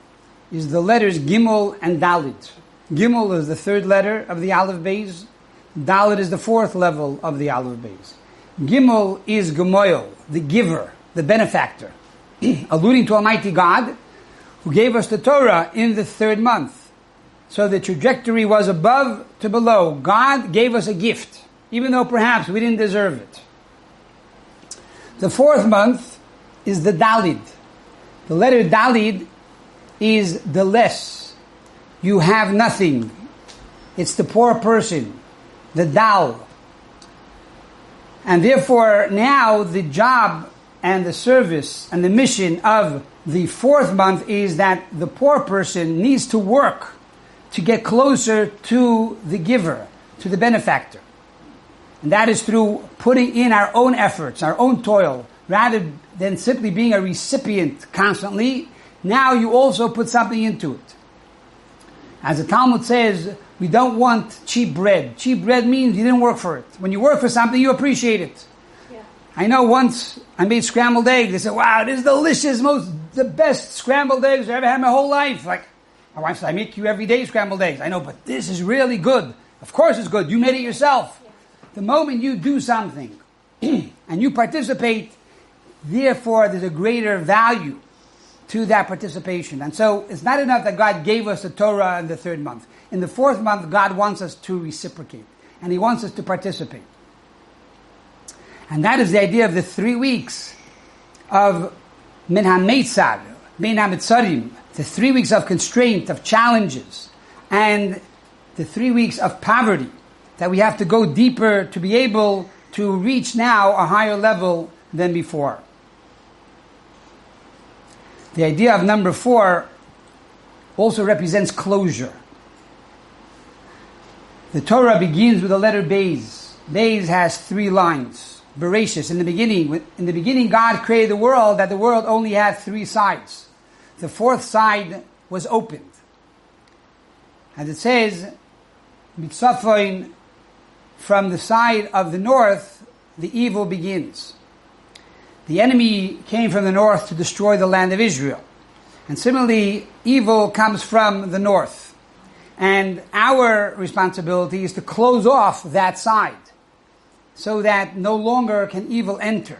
is 0.52 0.70
the 0.70 0.80
letters 0.80 1.18
Gimel 1.18 1.78
and 1.80 2.00
Dalit. 2.00 2.52
Gimel 2.92 3.36
is 3.36 3.48
the 3.48 3.56
third 3.56 3.86
letter 3.86 4.20
of 4.28 4.40
the 4.40 4.52
Aleph 4.52 4.80
Beis. 4.80 5.24
Dalit 5.78 6.18
is 6.18 6.30
the 6.30 6.38
fourth 6.38 6.74
level 6.74 7.18
of 7.22 7.38
the 7.38 7.50
Aleph 7.50 7.78
Beis. 7.78 8.14
Gimel 8.60 9.20
is 9.26 9.52
Gemoyel, 9.52 10.08
the 10.28 10.40
giver, 10.40 10.92
the 11.14 11.22
benefactor, 11.22 11.92
alluding 12.70 13.06
to 13.06 13.14
Almighty 13.14 13.50
God, 13.50 13.96
who 14.64 14.72
gave 14.72 14.96
us 14.96 15.06
the 15.08 15.18
Torah 15.18 15.70
in 15.74 15.94
the 15.94 16.04
third 16.04 16.38
month. 16.38 16.90
So 17.48 17.68
the 17.68 17.80
trajectory 17.80 18.44
was 18.44 18.68
above 18.68 19.24
to 19.40 19.48
below. 19.48 19.94
God 19.94 20.52
gave 20.52 20.74
us 20.74 20.88
a 20.88 20.94
gift, 20.94 21.42
even 21.70 21.92
though 21.92 22.04
perhaps 22.04 22.48
we 22.48 22.60
didn't 22.60 22.78
deserve 22.78 23.20
it. 23.20 23.40
The 25.18 25.30
fourth 25.30 25.66
month 25.66 26.18
is 26.64 26.82
the 26.82 26.92
Dalid. 26.92 27.40
The 28.28 28.34
letter 28.34 28.64
Dalid 28.64 29.26
is 30.00 30.40
the 30.42 30.64
less. 30.64 31.34
You 32.02 32.18
have 32.18 32.52
nothing. 32.52 33.10
It's 33.96 34.16
the 34.16 34.24
poor 34.24 34.56
person, 34.56 35.18
the 35.74 35.86
Dal. 35.86 36.46
And 38.24 38.44
therefore, 38.44 39.08
now 39.10 39.62
the 39.62 39.82
job 39.82 40.50
and 40.82 41.04
the 41.04 41.12
service 41.12 41.88
and 41.92 42.04
the 42.04 42.08
mission 42.08 42.60
of 42.60 43.04
the 43.26 43.46
fourth 43.46 43.92
month 43.92 44.28
is 44.28 44.56
that 44.58 44.84
the 44.92 45.06
poor 45.06 45.40
person 45.40 46.00
needs 46.00 46.26
to 46.28 46.38
work 46.38 46.92
to 47.52 47.60
get 47.60 47.84
closer 47.84 48.46
to 48.46 49.18
the 49.24 49.38
giver, 49.38 49.88
to 50.20 50.28
the 50.28 50.36
benefactor. 50.36 51.00
And 52.02 52.12
that 52.12 52.28
is 52.28 52.42
through 52.42 52.88
putting 52.98 53.34
in 53.36 53.52
our 53.52 53.70
own 53.74 53.94
efforts, 53.94 54.42
our 54.42 54.58
own 54.58 54.82
toil, 54.82 55.26
rather 55.48 55.90
than 56.18 56.36
simply 56.36 56.70
being 56.70 56.92
a 56.92 57.00
recipient 57.00 57.90
constantly. 57.92 58.68
Now 59.02 59.32
you 59.32 59.52
also 59.52 59.88
put 59.88 60.08
something 60.08 60.42
into 60.42 60.74
it. 60.74 60.94
As 62.22 62.38
the 62.38 62.44
Talmud 62.44 62.84
says, 62.84 63.36
we 63.58 63.68
don't 63.68 63.98
want 63.98 64.40
cheap 64.46 64.74
bread. 64.74 65.16
Cheap 65.16 65.44
bread 65.44 65.66
means 65.66 65.96
you 65.96 66.04
didn't 66.04 66.20
work 66.20 66.38
for 66.38 66.58
it. 66.58 66.64
When 66.78 66.92
you 66.92 67.00
work 67.00 67.20
for 67.20 67.28
something, 67.28 67.60
you 67.60 67.70
appreciate 67.70 68.20
it. 68.20 68.44
I 69.36 69.46
know 69.48 69.64
once 69.64 70.18
I 70.38 70.46
made 70.46 70.64
scrambled 70.64 71.06
eggs. 71.06 71.32
They 71.32 71.38
said, 71.38 71.52
wow, 71.52 71.84
this 71.84 71.98
is 71.98 72.04
delicious, 72.04 72.60
most, 72.62 72.90
the 73.12 73.24
best 73.24 73.72
scrambled 73.72 74.24
eggs 74.24 74.48
I've 74.48 74.56
ever 74.56 74.66
had 74.66 74.76
in 74.76 74.80
my 74.80 74.88
whole 74.88 75.10
life. 75.10 75.44
Like, 75.44 75.64
my 76.14 76.22
wife 76.22 76.38
said, 76.38 76.48
I 76.48 76.52
make 76.52 76.78
you 76.78 76.86
every 76.86 77.04
day 77.04 77.24
scrambled 77.26 77.60
eggs. 77.60 77.82
I 77.82 77.88
know, 77.88 78.00
but 78.00 78.24
this 78.24 78.48
is 78.48 78.62
really 78.62 78.96
good. 78.96 79.34
Of 79.60 79.74
course 79.74 79.98
it's 79.98 80.08
good. 80.08 80.30
You 80.30 80.38
made 80.38 80.54
it 80.54 80.62
yourself. 80.62 81.22
The 81.74 81.82
moment 81.82 82.22
you 82.22 82.36
do 82.36 82.60
something 82.60 83.18
and 83.62 83.92
you 84.08 84.30
participate, 84.30 85.12
therefore 85.84 86.48
there's 86.48 86.62
a 86.62 86.70
greater 86.70 87.18
value 87.18 87.78
to 88.48 88.64
that 88.66 88.86
participation. 88.86 89.60
And 89.60 89.74
so 89.74 90.06
it's 90.08 90.22
not 90.22 90.40
enough 90.40 90.64
that 90.64 90.78
God 90.78 91.04
gave 91.04 91.28
us 91.28 91.42
the 91.42 91.50
Torah 91.50 91.98
in 91.98 92.08
the 92.08 92.16
third 92.16 92.40
month. 92.40 92.66
In 92.90 93.00
the 93.00 93.08
fourth 93.08 93.40
month, 93.40 93.68
God 93.70 93.96
wants 93.96 94.22
us 94.22 94.34
to 94.36 94.58
reciprocate, 94.58 95.24
and 95.60 95.72
He 95.72 95.78
wants 95.78 96.04
us 96.04 96.12
to 96.12 96.22
participate. 96.22 96.82
And 98.68 98.84
that 98.84 99.00
is 99.00 99.12
the 99.12 99.20
idea 99.20 99.44
of 99.44 99.54
the 99.54 99.62
three 99.62 99.94
weeks 99.94 100.54
of 101.30 101.72
Min 102.28 102.44
HaMeitzar, 102.44 103.20
Min 103.58 103.76
HaMitzarim, 103.76 104.50
the 104.74 104.84
three 104.84 105.12
weeks 105.12 105.32
of 105.32 105.46
constraint, 105.46 106.10
of 106.10 106.24
challenges, 106.24 107.08
and 107.50 108.00
the 108.56 108.64
three 108.64 108.90
weeks 108.90 109.18
of 109.18 109.40
poverty, 109.40 109.90
that 110.38 110.50
we 110.50 110.58
have 110.58 110.78
to 110.78 110.84
go 110.84 111.06
deeper 111.06 111.64
to 111.66 111.80
be 111.80 111.94
able 111.96 112.50
to 112.72 112.96
reach 112.96 113.34
now 113.34 113.72
a 113.76 113.86
higher 113.86 114.16
level 114.16 114.70
than 114.92 115.12
before. 115.12 115.60
The 118.34 118.44
idea 118.44 118.74
of 118.74 118.82
number 118.82 119.12
four 119.12 119.68
also 120.76 121.04
represents 121.04 121.50
closure. 121.50 122.12
The 124.52 124.60
Torah 124.60 124.98
begins 124.98 125.40
with 125.40 125.50
the 125.50 125.58
letter 125.58 125.82
Beis. 125.82 126.52
Beis 126.70 127.06
has 127.06 127.38
three 127.38 127.70
lines. 127.70 128.35
Bereshis, 128.58 129.10
in 129.10 129.18
the 129.18 129.24
beginning, 129.24 129.84
in 129.98 130.06
the 130.06 130.12
beginning 130.12 130.48
God 130.48 130.82
created 130.82 131.10
the 131.10 131.16
world 131.16 131.58
that 131.58 131.68
the 131.68 131.76
world 131.76 132.04
only 132.06 132.32
had 132.32 132.58
three 132.58 132.84
sides. 132.84 133.48
The 133.98 134.08
fourth 134.08 134.42
side 134.42 135.04
was 135.28 135.46
opened. 135.46 135.90
As 137.56 137.68
it 137.68 137.76
says, 137.76 138.32
Mitzafoin, 139.20 140.12
from 140.96 141.30
the 141.30 141.38
side 141.38 141.90
of 141.92 142.12
the 142.12 142.18
north, 142.18 142.86
the 143.18 143.38
evil 143.38 143.66
begins. 143.66 144.34
The 145.46 145.60
enemy 145.60 146.18
came 146.26 146.50
from 146.50 146.64
the 146.64 146.72
north 146.72 147.08
to 147.08 147.14
destroy 147.14 147.56
the 147.56 147.66
land 147.66 147.92
of 147.92 148.00
Israel. 148.00 148.42
And 149.08 149.18
similarly, 149.18 149.86
evil 150.04 150.50
comes 150.50 150.82
from 150.82 151.30
the 151.30 151.38
north. 151.38 151.94
And 152.58 153.02
our 153.12 153.74
responsibility 153.76 154.64
is 154.64 154.72
to 154.74 154.80
close 154.80 155.26
off 155.26 155.62
that 155.64 155.98
side 155.98 156.36
so 157.36 157.62
that 157.62 157.96
no 157.96 158.16
longer 158.16 158.66
can 158.66 158.90
evil 158.90 159.18
enter. 159.20 159.58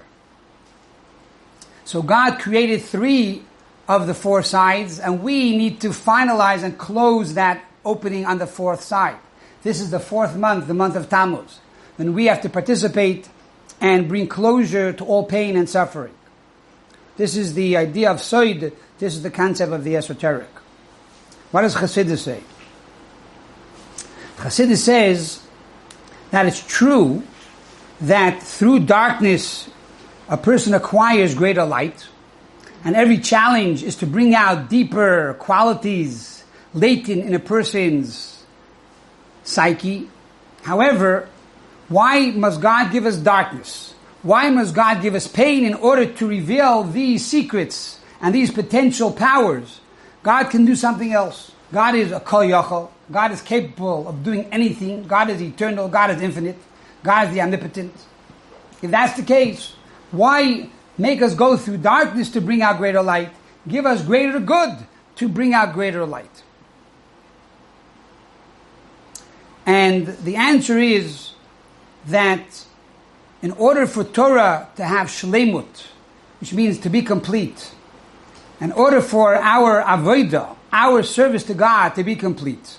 So 1.84 2.02
God 2.02 2.40
created 2.40 2.82
three 2.82 3.44
of 3.86 4.08
the 4.08 4.14
four 4.14 4.42
sides, 4.42 4.98
and 4.98 5.22
we 5.22 5.56
need 5.56 5.80
to 5.82 5.90
finalize 5.90 6.64
and 6.64 6.76
close 6.76 7.34
that 7.34 7.62
opening 7.84 8.26
on 8.26 8.38
the 8.38 8.46
fourth 8.46 8.82
side. 8.82 9.16
This 9.62 9.80
is 9.80 9.90
the 9.90 10.00
fourth 10.00 10.34
month, 10.34 10.66
the 10.66 10.74
month 10.74 10.96
of 10.96 11.08
Tammuz, 11.08 11.60
when 11.96 12.14
we 12.14 12.26
have 12.26 12.40
to 12.42 12.48
participate 12.48 13.28
and 13.80 14.08
bring 14.08 14.26
closure 14.26 14.92
to 14.92 15.04
all 15.04 15.24
pain 15.24 15.56
and 15.56 15.68
suffering. 15.68 16.14
This 17.16 17.36
is 17.36 17.54
the 17.54 17.76
idea 17.76 18.10
of 18.10 18.18
Soid. 18.18 18.72
This 18.98 19.14
is 19.14 19.22
the 19.22 19.30
concept 19.30 19.72
of 19.72 19.84
the 19.84 19.96
esoteric. 19.96 20.48
What 21.50 21.62
does 21.62 21.74
Chassidus 21.74 22.18
say? 22.18 22.42
Chassidus 24.36 24.78
says 24.78 25.42
that 26.30 26.46
it's 26.46 26.66
true 26.66 27.22
that 28.00 28.42
through 28.42 28.80
darkness 28.80 29.68
a 30.28 30.36
person 30.36 30.74
acquires 30.74 31.34
greater 31.34 31.64
light, 31.64 32.06
and 32.84 32.96
every 32.96 33.18
challenge 33.18 33.82
is 33.82 33.96
to 33.96 34.06
bring 34.06 34.34
out 34.34 34.68
deeper 34.68 35.34
qualities 35.38 36.44
latent 36.74 37.24
in 37.24 37.34
a 37.34 37.38
person's 37.38 38.44
psyche. 39.44 40.08
However, 40.62 41.28
why 41.88 42.30
must 42.30 42.60
God 42.60 42.92
give 42.92 43.06
us 43.06 43.16
darkness? 43.16 43.94
Why 44.22 44.50
must 44.50 44.74
God 44.74 45.02
give 45.02 45.14
us 45.14 45.28
pain 45.28 45.64
in 45.64 45.74
order 45.74 46.06
to 46.06 46.26
reveal 46.26 46.82
these 46.82 47.24
secrets 47.24 48.00
and 48.20 48.34
these 48.34 48.50
potential 48.50 49.12
powers? 49.12 49.80
God 50.24 50.50
can 50.50 50.64
do 50.64 50.74
something 50.74 51.12
else. 51.12 51.52
God 51.72 51.94
is 51.94 52.10
a 52.10 52.18
kol 52.18 52.40
yachol. 52.40 52.90
God 53.10 53.30
is 53.30 53.40
capable 53.40 54.08
of 54.08 54.24
doing 54.24 54.46
anything. 54.50 55.06
God 55.06 55.30
is 55.30 55.40
eternal. 55.40 55.86
God 55.88 56.10
is 56.10 56.20
infinite. 56.20 56.56
God 57.06 57.28
is 57.28 57.34
the 57.34 57.40
omnipotent. 57.40 57.94
If 58.82 58.90
that's 58.90 59.16
the 59.16 59.22
case, 59.22 59.74
why 60.10 60.68
make 60.98 61.22
us 61.22 61.34
go 61.34 61.56
through 61.56 61.78
darkness 61.78 62.30
to 62.30 62.40
bring 62.40 62.62
out 62.62 62.78
greater 62.78 63.02
light? 63.02 63.30
Give 63.66 63.86
us 63.86 64.02
greater 64.02 64.40
good 64.40 64.76
to 65.16 65.28
bring 65.28 65.54
out 65.54 65.72
greater 65.72 66.04
light. 66.04 66.42
And 69.64 70.06
the 70.06 70.36
answer 70.36 70.78
is 70.78 71.32
that 72.06 72.64
in 73.42 73.52
order 73.52 73.86
for 73.86 74.04
Torah 74.04 74.68
to 74.76 74.84
have 74.84 75.08
shlemut, 75.08 75.86
which 76.40 76.52
means 76.52 76.78
to 76.80 76.90
be 76.90 77.02
complete, 77.02 77.72
in 78.60 78.72
order 78.72 79.00
for 79.00 79.34
our 79.34 79.82
avodah, 79.82 80.56
our 80.72 81.02
service 81.02 81.44
to 81.44 81.54
God 81.54 81.90
to 81.90 82.04
be 82.04 82.14
complete, 82.14 82.78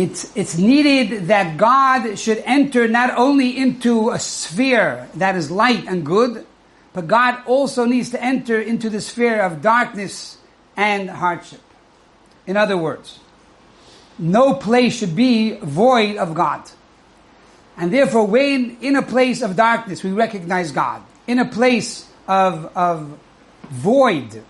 it's, 0.00 0.34
it's 0.34 0.56
needed 0.56 1.26
that 1.26 1.58
God 1.58 2.18
should 2.18 2.38
enter 2.46 2.88
not 2.88 3.18
only 3.18 3.58
into 3.58 4.10
a 4.10 4.18
sphere 4.18 5.06
that 5.16 5.36
is 5.36 5.50
light 5.50 5.84
and 5.86 6.06
good, 6.06 6.46
but 6.94 7.06
God 7.06 7.42
also 7.46 7.84
needs 7.84 8.08
to 8.10 8.24
enter 8.24 8.58
into 8.58 8.88
the 8.88 9.02
sphere 9.02 9.42
of 9.42 9.60
darkness 9.60 10.38
and 10.74 11.10
hardship. 11.10 11.60
In 12.46 12.56
other 12.56 12.78
words, 12.78 13.18
no 14.18 14.54
place 14.54 14.96
should 14.96 15.14
be 15.14 15.56
void 15.56 16.16
of 16.16 16.34
God. 16.34 16.62
And 17.76 17.92
therefore, 17.92 18.26
when 18.26 18.78
in 18.80 18.96
a 18.96 19.02
place 19.02 19.42
of 19.42 19.54
darkness 19.54 20.02
we 20.02 20.12
recognize 20.12 20.72
God, 20.72 21.02
in 21.26 21.38
a 21.38 21.44
place 21.44 22.08
of, 22.26 22.74
of 22.74 23.18
void, 23.68 24.42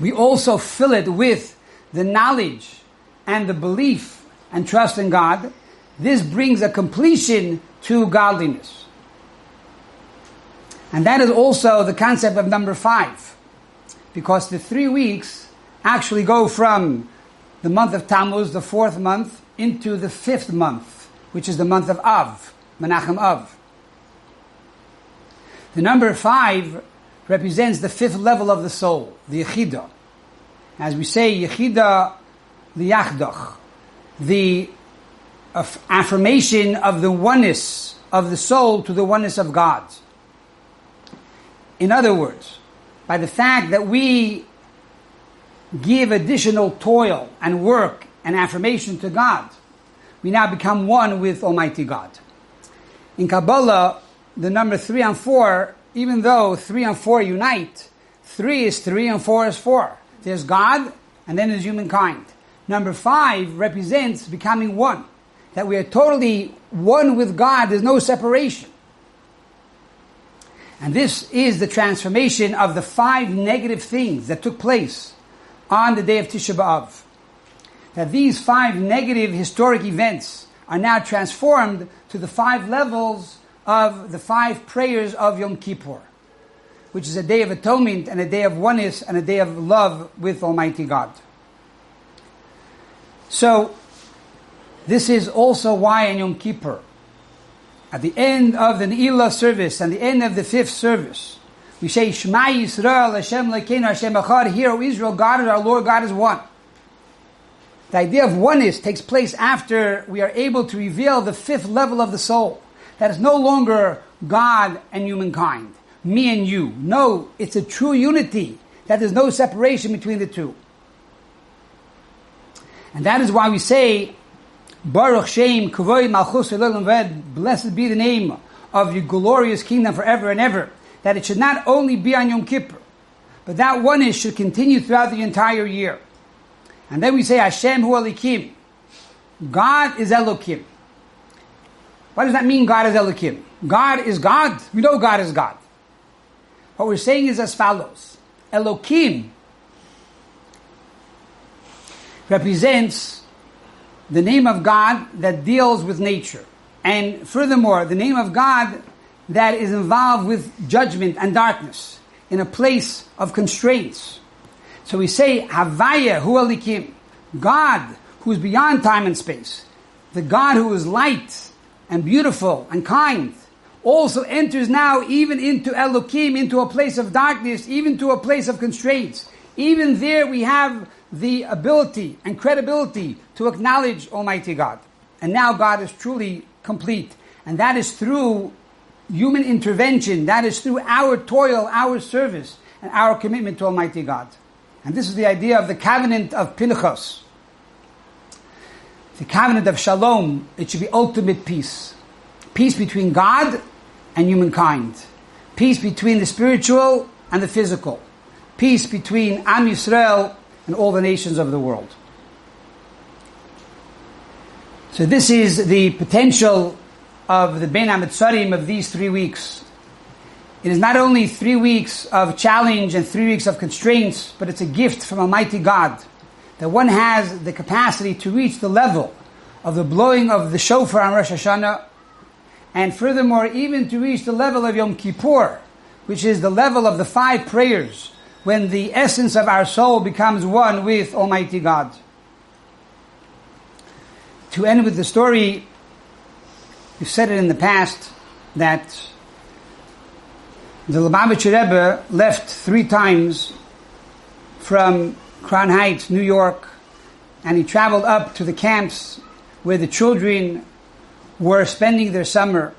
we 0.00 0.10
also 0.10 0.58
fill 0.58 0.94
it 0.94 1.08
with 1.08 1.56
the 1.92 2.02
knowledge 2.02 2.80
and 3.24 3.48
the 3.48 3.54
belief 3.54 4.21
and 4.52 4.68
trust 4.68 4.98
in 4.98 5.10
God. 5.10 5.52
This 5.98 6.22
brings 6.22 6.62
a 6.62 6.68
completion 6.68 7.60
to 7.82 8.06
godliness. 8.06 8.86
And 10.92 11.06
that 11.06 11.20
is 11.20 11.30
also 11.30 11.82
the 11.84 11.94
concept 11.94 12.36
of 12.36 12.46
number 12.46 12.74
five. 12.74 13.36
Because 14.12 14.50
the 14.50 14.58
three 14.58 14.88
weeks 14.88 15.48
actually 15.84 16.22
go 16.22 16.48
from 16.48 17.08
the 17.62 17.70
month 17.70 17.94
of 17.94 18.06
Tammuz, 18.06 18.52
the 18.52 18.60
fourth 18.60 18.98
month, 18.98 19.40
into 19.56 19.96
the 19.96 20.10
fifth 20.10 20.52
month 20.52 21.02
which 21.32 21.48
is 21.48 21.56
the 21.56 21.64
month 21.64 21.88
of 21.88 21.98
Av, 22.00 22.54
Menachem 22.80 23.18
Av. 23.18 23.56
The 25.74 25.82
number 25.82 26.12
five 26.14 26.84
represents 27.26 27.80
the 27.80 27.88
fifth 27.88 28.16
level 28.16 28.50
of 28.50 28.62
the 28.62 28.70
soul, 28.70 29.16
the 29.28 29.42
Yechida. 29.42 29.88
As 30.78 30.94
we 30.94 31.04
say, 31.04 31.40
Yechida 31.42 32.12
liyachdach, 32.76 33.54
the 34.18 34.70
affirmation 35.90 36.76
of 36.76 37.02
the 37.02 37.10
oneness 37.10 37.98
of 38.12 38.30
the 38.30 38.36
soul 38.36 38.82
to 38.82 38.92
the 38.92 39.04
oneness 39.04 39.38
of 39.38 39.52
God. 39.52 39.84
In 41.78 41.90
other 41.90 42.14
words, 42.14 42.58
by 43.06 43.18
the 43.18 43.26
fact 43.26 43.70
that 43.70 43.86
we 43.86 44.44
give 45.80 46.12
additional 46.12 46.72
toil 46.72 47.28
and 47.40 47.64
work 47.64 48.06
and 48.24 48.36
affirmation 48.36 48.98
to 49.00 49.10
God, 49.10 49.50
we 50.22 50.30
now 50.30 50.48
become 50.48 50.86
one 50.86 51.20
with 51.20 51.42
Almighty 51.42 51.84
God. 51.84 52.10
In 53.18 53.26
Kabbalah, 53.26 54.00
the 54.36 54.50
number 54.50 54.78
three 54.78 55.02
and 55.02 55.16
four, 55.16 55.74
even 55.94 56.22
though 56.22 56.56
three 56.56 56.84
and 56.84 56.96
four 56.96 57.20
unite, 57.20 57.88
three 58.22 58.64
is 58.64 58.78
three 58.78 59.08
and 59.08 59.20
four 59.20 59.46
is 59.46 59.58
four. 59.58 59.98
There's 60.22 60.44
God 60.44 60.92
and 61.26 61.38
then 61.38 61.48
there's 61.48 61.64
humankind. 61.64 62.26
Number 62.72 62.94
five 62.94 63.58
represents 63.58 64.26
becoming 64.26 64.76
one. 64.76 65.04
That 65.52 65.66
we 65.66 65.76
are 65.76 65.84
totally 65.84 66.54
one 66.70 67.16
with 67.16 67.36
God, 67.36 67.66
there's 67.66 67.82
no 67.82 67.98
separation. 67.98 68.70
And 70.80 70.94
this 70.94 71.30
is 71.32 71.60
the 71.60 71.66
transformation 71.66 72.54
of 72.54 72.74
the 72.74 72.80
five 72.80 73.28
negative 73.28 73.82
things 73.82 74.28
that 74.28 74.40
took 74.40 74.58
place 74.58 75.12
on 75.68 75.96
the 75.96 76.02
day 76.02 76.16
of 76.16 76.28
Tisha 76.28 76.54
B'Av. 76.54 77.02
That 77.92 78.10
these 78.10 78.42
five 78.42 78.76
negative 78.76 79.32
historic 79.32 79.84
events 79.84 80.46
are 80.66 80.78
now 80.78 80.98
transformed 80.98 81.90
to 82.08 82.16
the 82.16 82.26
five 82.26 82.70
levels 82.70 83.36
of 83.66 84.12
the 84.12 84.18
five 84.18 84.64
prayers 84.64 85.12
of 85.12 85.38
Yom 85.38 85.58
Kippur, 85.58 86.00
which 86.92 87.06
is 87.06 87.16
a 87.16 87.22
day 87.22 87.42
of 87.42 87.50
atonement 87.50 88.08
and 88.08 88.18
a 88.18 88.26
day 88.26 88.44
of 88.44 88.56
oneness 88.56 89.02
and 89.02 89.18
a 89.18 89.22
day 89.22 89.40
of 89.40 89.58
love 89.58 90.08
with 90.18 90.42
Almighty 90.42 90.86
God. 90.86 91.12
So, 93.32 93.74
this 94.86 95.08
is 95.08 95.26
also 95.26 95.72
why 95.72 96.08
in 96.08 96.18
Yom 96.18 96.34
Kippur, 96.34 96.82
at 97.90 98.02
the 98.02 98.12
end 98.14 98.54
of 98.54 98.78
the 98.78 98.84
Ne'ilah 98.84 99.32
service 99.32 99.80
and 99.80 99.90
the 99.90 100.02
end 100.02 100.22
of 100.22 100.34
the 100.34 100.44
fifth 100.44 100.68
service, 100.68 101.38
we 101.80 101.88
say, 101.88 102.12
Shema 102.12 102.48
Yisrael, 102.48 103.14
Hashem 103.14 103.46
Elokeinu, 103.46 103.84
Hashem 103.84 104.12
Echad, 104.12 104.52
Hear, 104.52 104.72
O 104.72 104.82
Israel, 104.82 105.14
God 105.14 105.40
is 105.40 105.46
our 105.48 105.60
Lord, 105.60 105.86
God 105.86 106.04
is 106.04 106.12
one. 106.12 106.40
The 107.90 107.98
idea 107.98 108.26
of 108.26 108.36
oneness 108.36 108.78
takes 108.78 109.00
place 109.00 109.32
after 109.34 110.04
we 110.08 110.20
are 110.20 110.30
able 110.34 110.66
to 110.66 110.76
reveal 110.76 111.22
the 111.22 111.32
fifth 111.32 111.66
level 111.66 112.02
of 112.02 112.12
the 112.12 112.18
soul. 112.18 112.60
That 112.98 113.10
is 113.10 113.18
no 113.18 113.36
longer 113.36 114.02
God 114.28 114.78
and 114.92 115.06
humankind, 115.06 115.72
me 116.04 116.38
and 116.38 116.46
you. 116.46 116.74
No, 116.76 117.30
it's 117.38 117.56
a 117.56 117.62
true 117.62 117.94
unity. 117.94 118.58
That 118.88 119.00
there's 119.00 119.12
no 119.12 119.30
separation 119.30 119.90
between 119.92 120.18
the 120.18 120.26
two. 120.26 120.54
And 122.94 123.06
that 123.06 123.20
is 123.20 123.32
why 123.32 123.48
we 123.48 123.58
say, 123.58 124.14
Baruch 124.84 125.26
Shem, 125.26 125.70
Kavoy 125.70 126.10
Malchus 126.10 126.50
Ved, 126.50 127.34
blessed 127.34 127.74
be 127.74 127.88
the 127.88 127.96
name 127.96 128.36
of 128.72 128.94
your 128.94 129.04
glorious 129.04 129.62
kingdom 129.62 129.94
forever 129.94 130.30
and 130.30 130.40
ever. 130.40 130.70
That 131.02 131.16
it 131.16 131.24
should 131.24 131.38
not 131.38 131.66
only 131.66 131.96
be 131.96 132.14
on 132.14 132.30
Yom 132.30 132.44
Kippur, 132.44 132.78
but 133.44 133.56
that 133.56 133.82
oneness 133.82 134.16
should 134.16 134.36
continue 134.36 134.80
throughout 134.80 135.10
the 135.10 135.22
entire 135.22 135.66
year. 135.66 135.98
And 136.90 137.02
then 137.02 137.14
we 137.14 137.22
say 137.22 137.38
Hashem 137.38 137.82
Hu 137.82 137.92
Elokim. 137.92 138.52
God 139.50 139.98
is 139.98 140.10
Elokim. 140.10 140.62
What 142.14 142.24
does 142.24 142.34
that 142.34 142.44
mean, 142.44 142.66
God 142.66 142.86
is 142.86 142.94
Elokim? 142.94 143.42
God 143.66 144.00
is 144.00 144.18
God. 144.18 144.60
We 144.74 144.82
know 144.82 144.98
God 144.98 145.20
is 145.20 145.32
God. 145.32 145.56
What 146.76 146.88
we're 146.88 146.96
saying 146.96 147.28
is 147.28 147.40
as 147.40 147.54
follows. 147.54 148.18
Elokim 148.52 149.30
represents 152.32 153.22
the 154.10 154.22
name 154.22 154.46
of 154.46 154.62
God 154.62 155.06
that 155.20 155.44
deals 155.44 155.84
with 155.84 156.00
nature. 156.00 156.44
And 156.82 157.28
furthermore, 157.28 157.84
the 157.84 157.94
name 157.94 158.16
of 158.16 158.32
God 158.32 158.82
that 159.28 159.54
is 159.54 159.70
involved 159.70 160.26
with 160.26 160.68
judgment 160.68 161.16
and 161.20 161.32
darkness 161.32 162.00
in 162.30 162.40
a 162.40 162.44
place 162.44 163.06
of 163.18 163.32
constraints. 163.32 164.18
So 164.84 164.98
we 164.98 165.06
say, 165.06 165.46
Havaya 165.46 166.20
Hu 166.20 166.34
Elokim, 166.34 166.92
God 167.38 167.96
who 168.20 168.32
is 168.32 168.38
beyond 168.38 168.82
time 168.82 169.06
and 169.06 169.16
space, 169.16 169.64
the 170.12 170.22
God 170.22 170.54
who 170.54 170.72
is 170.74 170.86
light 170.86 171.50
and 171.88 172.04
beautiful 172.04 172.66
and 172.70 172.84
kind, 172.84 173.34
also 173.84 174.22
enters 174.22 174.68
now 174.68 175.02
even 175.08 175.40
into 175.40 175.70
Elokim, 175.70 176.38
into 176.38 176.60
a 176.60 176.68
place 176.68 176.98
of 176.98 177.12
darkness, 177.12 177.68
even 177.68 177.98
to 177.98 178.10
a 178.10 178.18
place 178.18 178.48
of 178.48 178.58
constraints. 178.58 179.28
Even 179.56 179.98
there 179.98 180.26
we 180.26 180.42
have 180.42 180.88
the 181.12 181.42
ability 181.42 182.18
and 182.24 182.38
credibility 182.38 183.18
to 183.34 183.46
acknowledge 183.46 184.10
Almighty 184.10 184.54
God. 184.54 184.78
And 185.20 185.32
now 185.32 185.52
God 185.52 185.82
is 185.82 185.92
truly 185.92 186.46
complete. 186.62 187.14
And 187.44 187.58
that 187.58 187.76
is 187.76 187.96
through 187.96 188.52
human 189.12 189.44
intervention, 189.44 190.26
that 190.26 190.44
is 190.44 190.60
through 190.60 190.80
our 190.80 191.16
toil, 191.16 191.68
our 191.70 192.00
service, 192.00 192.56
and 192.80 192.90
our 192.92 193.16
commitment 193.16 193.58
to 193.58 193.66
Almighty 193.66 194.02
God. 194.02 194.28
And 194.84 194.94
this 194.94 195.08
is 195.08 195.14
the 195.14 195.26
idea 195.26 195.58
of 195.58 195.68
the 195.68 195.74
covenant 195.74 196.32
of 196.34 196.56
Pinchas. 196.56 197.22
The 199.18 199.24
covenant 199.24 199.68
of 199.68 199.78
Shalom, 199.78 200.48
it 200.56 200.70
should 200.70 200.80
be 200.80 200.88
ultimate 200.88 201.44
peace. 201.44 201.94
Peace 202.54 202.76
between 202.76 203.12
God 203.12 203.60
and 204.16 204.28
humankind. 204.28 204.94
Peace 205.54 205.78
between 205.78 206.18
the 206.18 206.26
spiritual 206.26 207.08
and 207.30 207.42
the 207.42 207.48
physical. 207.48 208.00
Peace 208.56 208.86
between 208.86 209.42
Am 209.46 209.68
Yisrael 209.68 210.34
and 210.66 210.74
all 210.74 210.92
the 210.92 211.00
nations 211.00 211.38
of 211.38 211.50
the 211.50 211.58
world. 211.58 211.88
So 214.92 215.06
this 215.06 215.30
is 215.30 215.66
the 215.66 215.90
potential 215.90 216.76
of 217.28 217.60
the 217.60 217.66
Ben 217.66 217.88
Amitzarim 217.88 218.52
of 218.52 218.66
these 218.66 218.92
three 218.92 219.08
weeks. 219.08 219.64
It 220.62 220.70
is 220.70 220.78
not 220.78 220.96
only 220.96 221.26
three 221.26 221.56
weeks 221.56 222.04
of 222.06 222.36
challenge 222.36 222.94
and 222.94 223.06
three 223.06 223.26
weeks 223.26 223.46
of 223.46 223.58
constraints, 223.58 224.32
but 224.38 224.48
it's 224.48 224.60
a 224.60 224.66
gift 224.66 225.04
from 225.04 225.18
Almighty 225.18 225.58
God 225.58 225.98
that 226.58 226.68
one 226.68 226.88
has 226.88 227.42
the 227.42 227.52
capacity 227.52 228.14
to 228.14 228.30
reach 228.30 228.60
the 228.60 228.68
level 228.68 229.14
of 229.64 229.74
the 229.74 229.82
blowing 229.82 230.30
of 230.30 230.52
the 230.52 230.58
shofar 230.58 231.00
on 231.00 231.14
Rosh 231.14 231.30
Hashanah, 231.30 231.82
and 232.74 232.94
furthermore, 232.94 233.46
even 233.46 233.88
to 233.88 234.00
reach 234.00 234.24
the 234.24 234.32
level 234.32 234.64
of 234.64 234.76
Yom 234.76 234.94
Kippur, 234.94 235.60
which 236.06 236.24
is 236.24 236.40
the 236.40 236.50
level 236.50 236.86
of 236.86 236.98
the 236.98 237.04
five 237.04 237.46
prayers, 237.46 238.12
when 238.44 238.70
the 238.70 238.94
essence 238.94 239.36
of 239.36 239.46
our 239.48 239.64
soul 239.64 240.00
becomes 240.00 240.44
one 240.44 240.84
with 240.84 241.14
Almighty 241.14 241.60
God. 241.60 241.92
To 244.52 244.66
end 244.66 244.84
with 244.84 244.96
the 244.96 245.04
story, 245.04 245.64
we've 246.98 247.08
said 247.08 247.30
it 247.30 247.38
in 247.38 247.48
the 247.48 247.54
past 247.54 248.12
that 248.56 249.08
the 250.88 250.98
Lubavitcher 250.98 251.46
Rebbe 251.46 252.04
left 252.10 252.50
three 252.50 252.84
times 252.84 253.52
from 254.58 255.16
Crown 255.42 255.70
Heights, 255.70 256.10
New 256.10 256.20
York, 256.20 256.68
and 257.44 257.56
he 257.56 257.64
traveled 257.64 258.04
up 258.04 258.34
to 258.34 258.44
the 258.44 258.52
camps 258.52 259.20
where 259.62 259.78
the 259.78 259.86
children 259.86 260.66
were 261.38 261.64
spending 261.64 262.12
their 262.12 262.24
summer. 262.24 262.74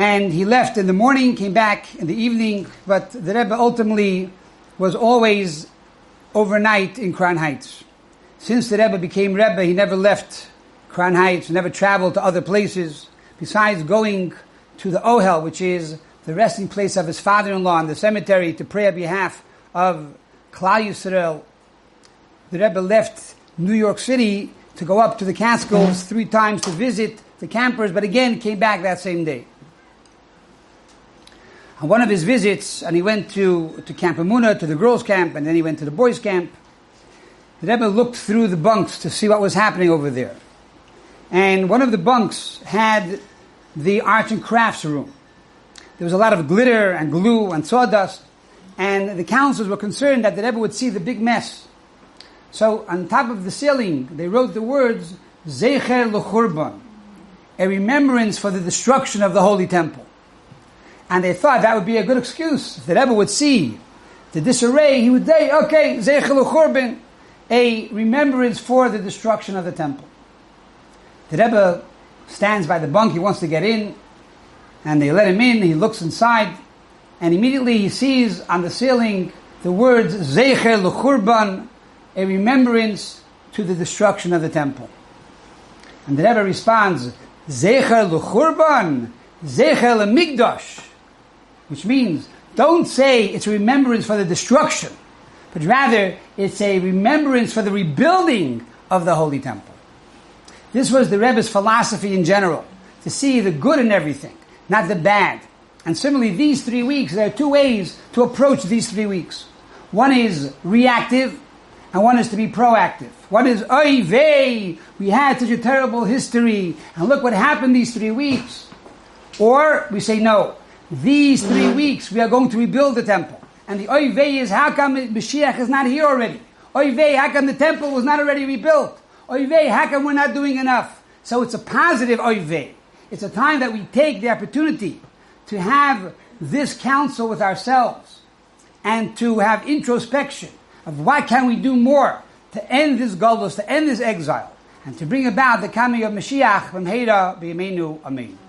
And 0.00 0.32
he 0.32 0.46
left 0.46 0.78
in 0.78 0.86
the 0.86 0.94
morning, 0.94 1.36
came 1.36 1.52
back 1.52 1.94
in 1.96 2.06
the 2.06 2.14
evening, 2.14 2.66
but 2.86 3.10
the 3.10 3.34
Rebbe 3.34 3.54
ultimately 3.54 4.30
was 4.78 4.94
always 4.94 5.66
overnight 6.34 6.98
in 6.98 7.12
Crown 7.12 7.36
Heights. 7.36 7.84
Since 8.38 8.70
the 8.70 8.78
Rebbe 8.78 8.96
became 8.96 9.34
Rebbe, 9.34 9.62
he 9.62 9.74
never 9.74 9.96
left 9.96 10.48
Crown 10.88 11.14
Heights, 11.16 11.50
never 11.50 11.68
traveled 11.68 12.14
to 12.14 12.24
other 12.24 12.40
places, 12.40 13.10
besides 13.38 13.82
going 13.82 14.32
to 14.78 14.90
the 14.90 15.00
Ohel, 15.00 15.42
which 15.42 15.60
is 15.60 15.98
the 16.24 16.32
resting 16.32 16.66
place 16.66 16.96
of 16.96 17.06
his 17.06 17.20
father-in-law 17.20 17.80
in 17.80 17.86
the 17.86 17.94
cemetery 17.94 18.54
to 18.54 18.64
pray 18.64 18.88
on 18.88 18.94
behalf 18.94 19.44
of 19.74 20.16
Klal 20.50 20.88
Yisrael. 20.88 21.42
The 22.52 22.58
Rebbe 22.58 22.80
left 22.80 23.34
New 23.58 23.74
York 23.74 23.98
City 23.98 24.50
to 24.76 24.86
go 24.86 24.98
up 24.98 25.18
to 25.18 25.26
the 25.26 25.34
Catskills 25.34 26.04
three 26.04 26.24
times 26.24 26.62
to 26.62 26.70
visit 26.70 27.20
the 27.38 27.46
campers, 27.46 27.92
but 27.92 28.02
again 28.02 28.38
came 28.40 28.58
back 28.58 28.80
that 28.80 28.98
same 28.98 29.24
day. 29.24 29.44
On 31.80 31.88
one 31.88 32.02
of 32.02 32.10
his 32.10 32.24
visits, 32.24 32.82
and 32.82 32.94
he 32.94 33.00
went 33.00 33.30
to, 33.30 33.82
to 33.86 33.94
Camp 33.94 34.18
Emunah, 34.18 34.58
to 34.58 34.66
the 34.66 34.74
girls' 34.74 35.02
camp, 35.02 35.34
and 35.34 35.46
then 35.46 35.54
he 35.54 35.62
went 35.62 35.78
to 35.78 35.86
the 35.86 35.90
boys' 35.90 36.18
camp. 36.18 36.52
The 37.62 37.68
Rebbe 37.68 37.86
looked 37.86 38.16
through 38.16 38.48
the 38.48 38.56
bunks 38.58 38.98
to 39.00 39.08
see 39.08 39.30
what 39.30 39.40
was 39.40 39.54
happening 39.54 39.88
over 39.88 40.10
there. 40.10 40.36
And 41.30 41.70
one 41.70 41.80
of 41.80 41.90
the 41.90 41.98
bunks 41.98 42.60
had 42.64 43.20
the 43.74 44.02
arts 44.02 44.30
and 44.30 44.42
crafts 44.42 44.84
room. 44.84 45.10
There 45.96 46.04
was 46.04 46.12
a 46.12 46.18
lot 46.18 46.34
of 46.34 46.48
glitter 46.48 46.90
and 46.90 47.10
glue 47.10 47.50
and 47.50 47.66
sawdust, 47.66 48.22
and 48.76 49.18
the 49.18 49.24
counselors 49.24 49.68
were 49.68 49.78
concerned 49.78 50.26
that 50.26 50.36
the 50.36 50.42
Rebbe 50.42 50.58
would 50.58 50.74
see 50.74 50.90
the 50.90 51.00
big 51.00 51.20
mess. 51.20 51.66
So 52.50 52.84
on 52.88 53.08
top 53.08 53.30
of 53.30 53.44
the 53.44 53.50
ceiling, 53.50 54.08
they 54.12 54.28
wrote 54.28 54.52
the 54.52 54.62
words, 54.62 55.14
Zecher 55.46 56.12
l'churban, 56.12 56.78
a 57.58 57.68
remembrance 57.68 58.38
for 58.38 58.50
the 58.50 58.60
destruction 58.60 59.22
of 59.22 59.32
the 59.32 59.40
Holy 59.40 59.66
Temple. 59.66 60.04
And 61.10 61.24
they 61.24 61.34
thought 61.34 61.62
that 61.62 61.74
would 61.74 61.84
be 61.84 61.96
a 61.96 62.04
good 62.04 62.16
excuse. 62.16 62.78
If 62.78 62.86
the 62.86 62.94
Rebbe 62.94 63.12
would 63.12 63.28
see 63.28 63.80
the 64.30 64.40
disarray, 64.40 65.00
he 65.00 65.10
would 65.10 65.26
say, 65.26 65.50
okay, 65.50 65.96
Zecher 65.98 66.36
L'Churban, 66.36 67.00
a 67.50 67.88
remembrance 67.88 68.60
for 68.60 68.88
the 68.88 68.98
destruction 69.00 69.56
of 69.56 69.64
the 69.64 69.72
temple. 69.72 70.06
The 71.30 71.36
Rebbe 71.36 71.84
stands 72.28 72.68
by 72.68 72.78
the 72.78 72.86
bunk, 72.86 73.12
he 73.12 73.18
wants 73.18 73.40
to 73.40 73.48
get 73.48 73.64
in, 73.64 73.96
and 74.84 75.02
they 75.02 75.10
let 75.10 75.26
him 75.26 75.40
in, 75.40 75.62
he 75.62 75.74
looks 75.74 76.00
inside, 76.00 76.56
and 77.20 77.34
immediately 77.34 77.78
he 77.78 77.88
sees 77.88 78.40
on 78.42 78.62
the 78.62 78.70
ceiling 78.70 79.32
the 79.64 79.72
words 79.72 80.14
Zecher 80.14 80.80
L'Churban, 80.80 81.66
a 82.14 82.24
remembrance 82.24 83.24
to 83.52 83.64
the 83.64 83.74
destruction 83.74 84.32
of 84.32 84.42
the 84.42 84.48
temple. 84.48 84.88
And 86.06 86.16
the 86.16 86.22
Rebbe 86.22 86.44
responds, 86.44 87.12
Zecher 87.48 88.08
L'Churban, 88.08 89.10
Zecher 89.44 89.96
L'Migdosh, 89.96 90.86
which 91.70 91.84
means 91.86 92.28
don't 92.56 92.86
say 92.86 93.26
it's 93.26 93.46
a 93.46 93.50
remembrance 93.50 94.06
for 94.06 94.16
the 94.16 94.24
destruction, 94.24 94.92
but 95.54 95.64
rather 95.64 96.18
it's 96.36 96.60
a 96.60 96.78
remembrance 96.80 97.52
for 97.54 97.62
the 97.62 97.70
rebuilding 97.70 98.66
of 98.90 99.04
the 99.04 99.14
Holy 99.14 99.38
Temple. 99.38 99.74
This 100.72 100.90
was 100.90 101.10
the 101.10 101.18
Rebbe's 101.18 101.48
philosophy 101.48 102.14
in 102.14 102.24
general, 102.24 102.64
to 103.02 103.10
see 103.10 103.40
the 103.40 103.50
good 103.50 103.78
in 103.78 103.90
everything, 103.90 104.36
not 104.68 104.88
the 104.88 104.96
bad. 104.96 105.40
And 105.86 105.96
similarly, 105.96 106.36
these 106.36 106.64
three 106.64 106.82
weeks, 106.82 107.14
there 107.14 107.28
are 107.28 107.30
two 107.30 107.48
ways 107.48 107.98
to 108.12 108.22
approach 108.22 108.64
these 108.64 108.90
three 108.90 109.06
weeks. 109.06 109.44
One 109.90 110.12
is 110.12 110.52
reactive, 110.62 111.40
and 111.92 112.02
one 112.02 112.18
is 112.18 112.28
to 112.28 112.36
be 112.36 112.48
proactive. 112.48 113.10
One 113.30 113.46
is, 113.46 113.64
oy 113.70 114.02
vey, 114.02 114.78
we 114.98 115.10
had 115.10 115.38
such 115.38 115.50
a 115.50 115.58
terrible 115.58 116.04
history, 116.04 116.76
and 116.94 117.08
look 117.08 117.22
what 117.22 117.32
happened 117.32 117.74
these 117.74 117.94
three 117.94 118.10
weeks. 118.10 118.68
Or 119.38 119.88
we 119.90 120.00
say, 120.00 120.20
no, 120.20 120.56
these 120.90 121.46
three 121.46 121.72
weeks 121.72 122.10
we 122.10 122.20
are 122.20 122.28
going 122.28 122.48
to 122.50 122.58
rebuild 122.58 122.96
the 122.96 123.02
temple. 123.02 123.40
And 123.68 123.78
the 123.78 123.88
oy 123.92 124.10
vey 124.10 124.38
is, 124.38 124.50
how 124.50 124.72
come 124.72 124.96
Mashiach 124.96 125.58
is 125.58 125.68
not 125.68 125.86
here 125.86 126.04
already? 126.04 126.40
Oy 126.74 126.92
vey, 126.94 127.14
how 127.14 127.32
come 127.32 127.46
the 127.46 127.54
temple 127.54 127.92
was 127.92 128.04
not 128.04 128.18
already 128.18 128.44
rebuilt? 128.44 129.00
Oy 129.30 129.46
vey, 129.46 129.68
how 129.68 129.88
come 129.88 130.04
we're 130.04 130.12
not 130.12 130.34
doing 130.34 130.58
enough? 130.58 131.02
So 131.22 131.42
it's 131.42 131.54
a 131.54 131.58
positive 131.58 132.18
oy 132.18 132.40
vey. 132.40 132.74
It's 133.10 133.22
a 133.22 133.30
time 133.30 133.60
that 133.60 133.72
we 133.72 133.84
take 133.92 134.20
the 134.20 134.30
opportunity 134.30 135.00
to 135.46 135.60
have 135.60 136.14
this 136.40 136.76
counsel 136.76 137.28
with 137.28 137.42
ourselves 137.42 138.20
and 138.82 139.16
to 139.18 139.40
have 139.40 139.68
introspection 139.68 140.48
of 140.86 141.00
what 141.00 141.28
can 141.28 141.46
we 141.46 141.56
do 141.56 141.76
more 141.76 142.22
to 142.52 142.72
end 142.72 142.98
this 142.98 143.14
galus, 143.14 143.56
to 143.56 143.70
end 143.70 143.88
this 143.88 144.00
exile, 144.00 144.52
and 144.84 144.98
to 144.98 145.06
bring 145.06 145.26
about 145.26 145.60
the 145.60 145.68
coming 145.68 146.02
of 146.02 146.12
Mashiach 146.12 146.70
from 146.70 146.86
Heda 146.86 147.40
B'Yameinu 147.40 148.04
Amen. 148.04 148.39